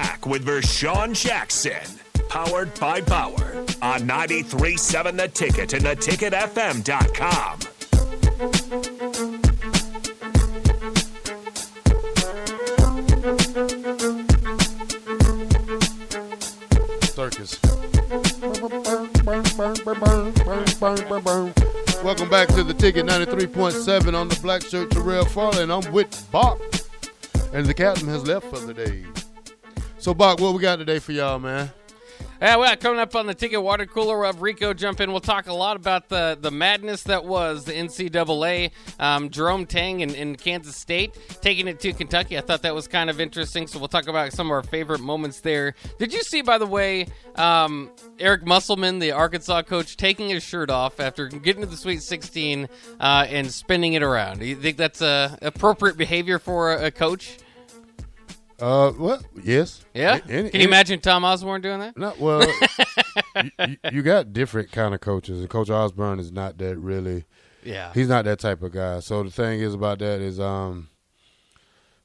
back 0.00 0.24
with 0.24 0.46
Vershawn 0.46 1.12
Jackson. 1.12 1.82
Powered 2.30 2.72
by 2.80 3.02
Bauer 3.02 3.66
on 3.82 4.00
93.7 4.08 5.16
The 5.16 5.28
Ticket 5.28 5.74
and 5.74 5.84
theticketfm.com. 5.84 7.60
Circus. 17.02 17.60
Welcome 22.02 22.30
back 22.30 22.48
to 22.48 22.64
the 22.64 22.74
ticket 22.78 23.04
93.7 23.04 24.14
on 24.14 24.28
the 24.28 24.38
black 24.40 24.62
shirt 24.62 24.90
Terrell 24.90 25.26
Farley, 25.26 25.62
and 25.64 25.70
I'm 25.70 25.92
with 25.92 26.26
Bach. 26.32 26.58
And 27.52 27.66
the 27.66 27.74
captain 27.74 28.08
has 28.08 28.26
left 28.26 28.46
for 28.46 28.60
the 28.60 28.72
day. 28.72 29.04
So 30.00 30.14
Bach, 30.14 30.40
what 30.40 30.54
we 30.54 30.60
got 30.60 30.76
today 30.76 30.98
for 30.98 31.12
y'all, 31.12 31.38
man? 31.38 31.70
Yeah, 32.40 32.56
well, 32.56 32.74
coming 32.78 33.00
up 33.00 33.14
on 33.14 33.26
the 33.26 33.34
ticket 33.34 33.62
water 33.62 33.84
cooler, 33.84 34.24
have 34.24 34.40
Rico 34.40 34.72
jump 34.72 34.98
in. 35.02 35.10
We'll 35.10 35.20
talk 35.20 35.46
a 35.46 35.52
lot 35.52 35.76
about 35.76 36.08
the, 36.08 36.38
the 36.40 36.50
madness 36.50 37.02
that 37.02 37.26
was 37.26 37.64
the 37.64 37.72
NCAA. 37.72 38.70
Um, 38.98 39.28
Jerome 39.28 39.66
Tang 39.66 40.00
in, 40.00 40.14
in 40.14 40.36
Kansas 40.36 40.74
State 40.74 41.18
taking 41.42 41.68
it 41.68 41.80
to 41.80 41.92
Kentucky. 41.92 42.38
I 42.38 42.40
thought 42.40 42.62
that 42.62 42.74
was 42.74 42.88
kind 42.88 43.10
of 43.10 43.20
interesting. 43.20 43.66
So 43.66 43.78
we'll 43.78 43.88
talk 43.88 44.08
about 44.08 44.32
some 44.32 44.46
of 44.46 44.52
our 44.52 44.62
favorite 44.62 45.02
moments 45.02 45.40
there. 45.40 45.74
Did 45.98 46.14
you 46.14 46.22
see, 46.22 46.40
by 46.40 46.56
the 46.56 46.66
way, 46.66 47.06
um, 47.36 47.90
Eric 48.18 48.46
Musselman, 48.46 49.00
the 49.00 49.12
Arkansas 49.12 49.60
coach, 49.64 49.98
taking 49.98 50.30
his 50.30 50.42
shirt 50.42 50.70
off 50.70 50.98
after 50.98 51.28
getting 51.28 51.60
to 51.60 51.68
the 51.68 51.76
Sweet 51.76 52.00
16 52.00 52.70
uh, 53.00 53.26
and 53.28 53.52
spinning 53.52 53.92
it 53.92 54.02
around? 54.02 54.40
Do 54.40 54.46
you 54.46 54.56
think 54.56 54.78
that's 54.78 55.02
uh, 55.02 55.36
appropriate 55.42 55.98
behavior 55.98 56.38
for 56.38 56.72
a, 56.72 56.86
a 56.86 56.90
coach? 56.90 57.36
Uh, 58.60 58.90
what? 58.92 59.22
Yes. 59.42 59.84
Yeah. 59.94 60.12
A- 60.12 60.14
any- 60.14 60.22
Can 60.24 60.44
you 60.44 60.50
any- 60.54 60.64
imagine 60.64 61.00
Tom 61.00 61.24
Osborne 61.24 61.60
doing 61.60 61.80
that? 61.80 61.96
No, 61.96 62.14
well. 62.18 62.42
you, 63.42 63.50
you, 63.66 63.76
you 63.92 64.02
got 64.02 64.32
different 64.32 64.70
kind 64.72 64.94
of 64.94 65.00
coaches, 65.00 65.40
and 65.40 65.48
Coach 65.48 65.70
Osborne 65.70 66.18
is 66.20 66.30
not 66.32 66.58
that 66.58 66.76
really. 66.78 67.24
Yeah. 67.64 67.92
He's 67.92 68.08
not 68.08 68.24
that 68.24 68.38
type 68.38 68.62
of 68.62 68.72
guy. 68.72 69.00
So 69.00 69.22
the 69.22 69.30
thing 69.30 69.60
is 69.60 69.74
about 69.74 69.98
that 69.98 70.20
is, 70.20 70.40
um, 70.40 70.88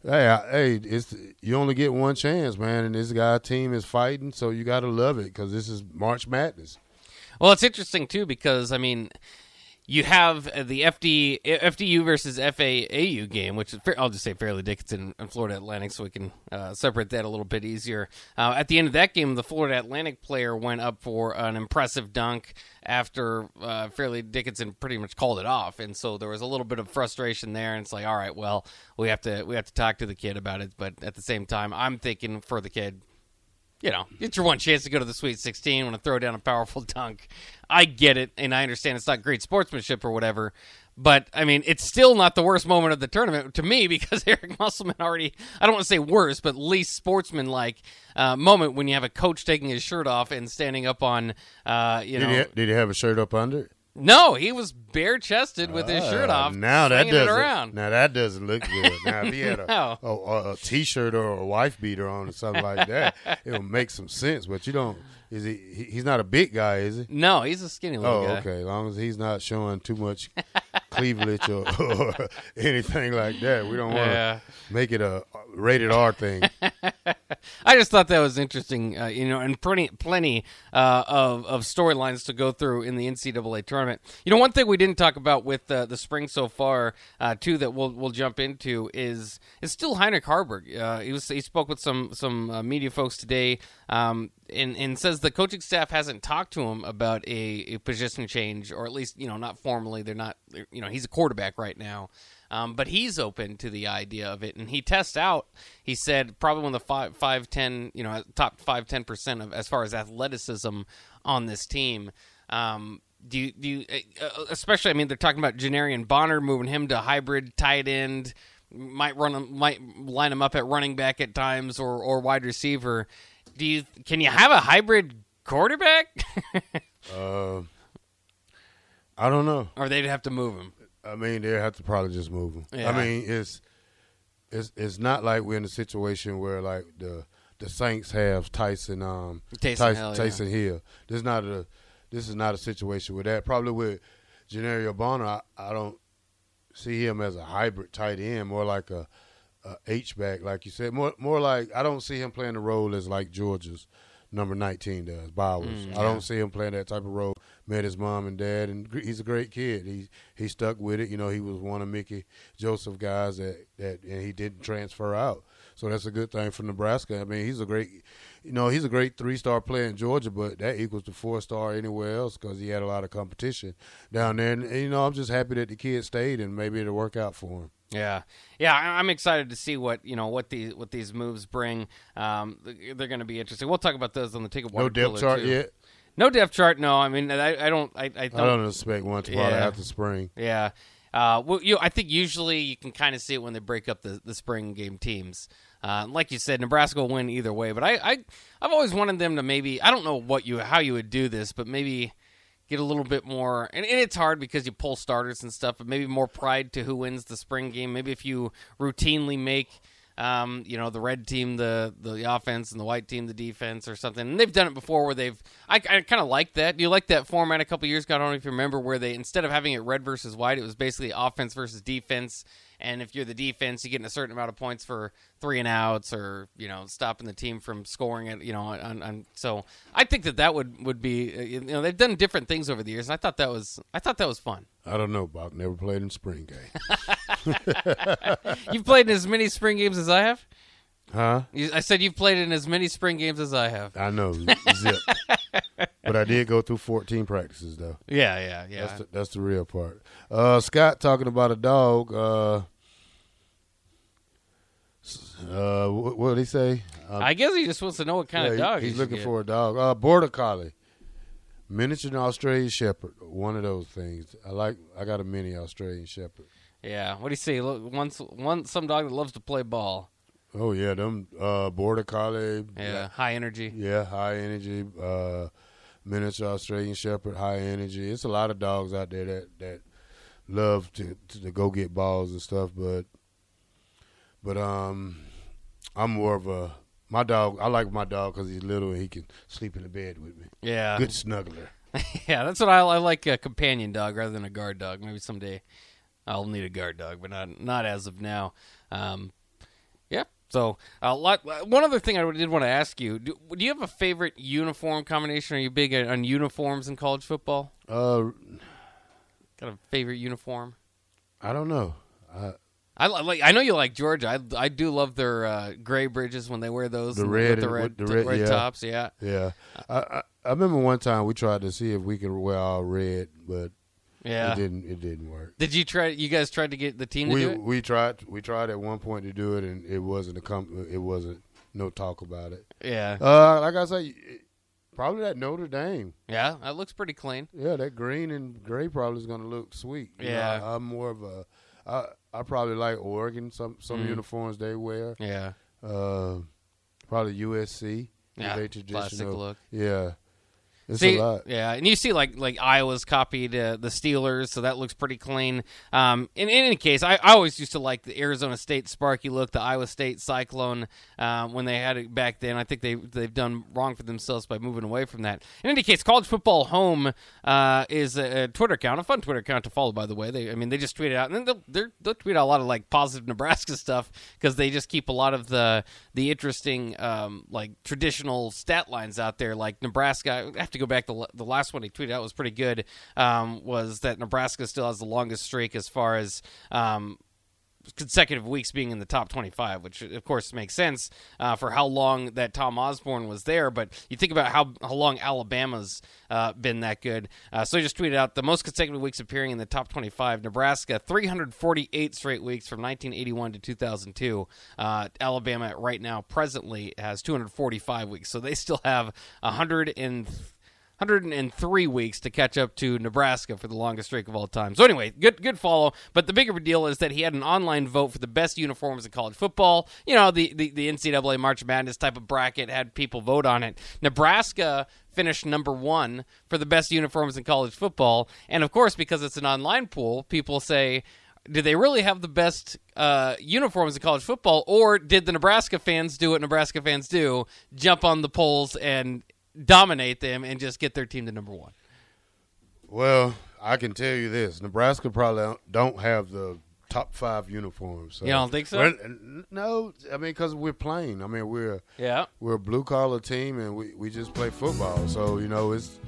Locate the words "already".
45.00-45.34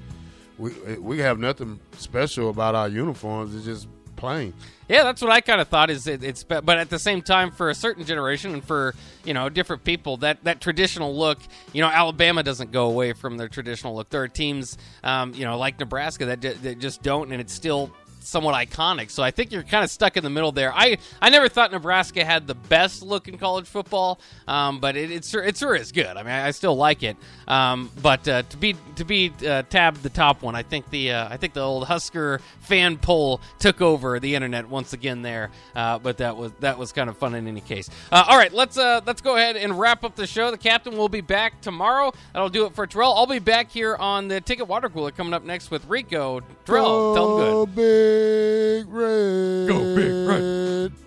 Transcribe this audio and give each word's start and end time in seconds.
we 0.58 0.72
we 1.00 1.18
have 1.20 1.40
nothing 1.40 1.80
special 1.98 2.50
about 2.50 2.76
our 2.76 2.88
uniforms. 2.88 3.56
It's 3.56 3.66
just 3.66 3.88
playing. 4.18 4.54
Yeah, 4.90 5.04
that's 5.04 5.22
what 5.22 5.32
I 5.32 5.40
kind 5.42 5.62
of 5.62 5.68
thought. 5.70 5.90
Is 5.90 6.08
it, 6.08 6.24
it's 6.24 6.44
but 6.44 6.70
at 6.70 6.90
the 6.90 7.00
same 7.00 7.22
time, 7.22 7.52
for 7.52 7.70
a 7.70 7.76
certain 7.76 8.04
generation 8.06 8.54
and 8.54 8.64
for 8.64 8.94
you 9.24 9.34
know 9.34 9.48
different 9.48 9.84
people, 9.86 10.18
that 10.18 10.44
that 10.44 10.60
traditional 10.60 11.16
look, 11.16 11.40
you 11.72 11.82
know, 11.82 11.88
Alabama 11.88 12.44
doesn't 12.44 12.72
go 12.72 12.88
away 12.88 13.14
from 13.14 13.38
their 13.38 13.48
traditional 13.48 13.96
look. 13.96 14.10
There 14.10 14.24
are 14.24 14.28
teams, 14.28 14.78
um, 15.04 15.34
you 15.34 15.46
know, 15.46 15.58
like 15.58 15.80
Nebraska 15.80 16.26
that, 16.26 16.42
ju- 16.42 16.58
that 16.64 16.80
just 16.80 17.02
don't, 17.02 17.32
and 17.32 17.40
it's 17.40 17.54
still 17.54 17.92
somewhat 18.28 18.56
iconic. 18.56 19.10
So 19.10 19.24
I 19.24 19.32
think 19.32 19.52
you're 19.52 19.64
kind 19.64 19.84
of 19.84 19.90
stuck 19.90 20.18
in 20.18 20.24
the 20.24 20.30
middle 20.30 20.52
there. 20.52 20.74
I 20.74 20.98
I 21.22 21.30
never 21.30 21.48
thought 21.50 21.72
Nebraska 21.72 22.24
had 22.26 22.46
the 22.46 22.56
best 22.56 23.02
look 23.02 23.28
in 23.28 23.38
college 23.38 23.66
football, 23.68 24.20
um, 24.48 24.80
but 24.80 24.98
it, 24.98 25.12
it 25.12 25.26
sure 25.26 25.44
it 25.44 25.58
sure 25.58 25.76
is 25.76 25.92
good. 25.92 26.18
I 26.18 26.24
mean, 26.24 26.34
I, 26.34 26.48
I 26.48 26.52
still 26.52 26.76
like 26.76 27.04
it. 27.04 27.18
Um, 27.48 27.90
but 28.02 28.28
uh, 28.28 28.44
to 28.44 28.58
be 28.58 28.76
to 28.96 29.06
be 29.06 29.32
uh, 29.46 29.64
tabbed 29.64 30.04
the 30.04 30.10
top 30.10 30.42
one, 30.42 30.56
I 30.56 30.64
think 30.64 30.90
the 30.90 31.12
uh, 31.12 31.30
I 31.30 31.38
think 31.38 31.54
the 31.54 31.62
old 31.62 31.88
Husker 31.88 32.42
fan 32.60 32.98
poll 32.98 33.42
took 33.60 33.82
over 33.82 34.20
the 34.20 34.36
internet 34.36 34.68
once 34.70 34.94
again 34.94 35.22
there. 35.22 35.50
Uh, 35.76 36.00
but 36.00 36.18
that 36.18 36.36
was 36.36 36.52
that 36.60 36.78
was 36.78 36.92
kind 36.92 37.10
of 37.10 37.18
fun 37.18 37.34
in 37.36 37.48
any 37.48 37.62
case. 37.62 37.90
Uh, 38.12 38.26
all 38.28 38.38
right, 38.38 38.54
let's 38.54 38.78
uh, 38.78 39.02
let's 39.06 39.22
go 39.22 39.38
ahead 39.38 39.56
and 39.56 39.80
wrap 39.80 40.04
up 40.04 40.16
the 40.16 40.28
show. 40.28 40.52
The 40.52 40.58
captain 40.58 40.98
will 40.98 41.10
be 41.10 41.22
back 41.22 41.62
tomorrow. 41.62 42.12
That'll 42.34 42.50
do 42.50 42.66
it 42.66 42.76
for 42.76 42.86
Terrell. 42.88 43.14
I'll 43.14 43.26
be 43.26 43.40
back 43.40 43.72
here 43.72 43.96
on 43.96 44.28
the 44.28 44.42
Ticket 44.42 44.68
Water 44.68 44.90
Cooler 44.90 45.12
coming 45.12 45.34
up 45.34 45.44
next 45.44 45.72
with 45.72 45.86
Rico. 45.88 46.42
Terrell, 46.66 47.16
tell 47.16 47.66
good. 47.66 47.76
Big 48.18 48.88
red. 48.90 49.68
Go 49.68 49.96
Big 49.96 50.28
Red. 50.28 51.07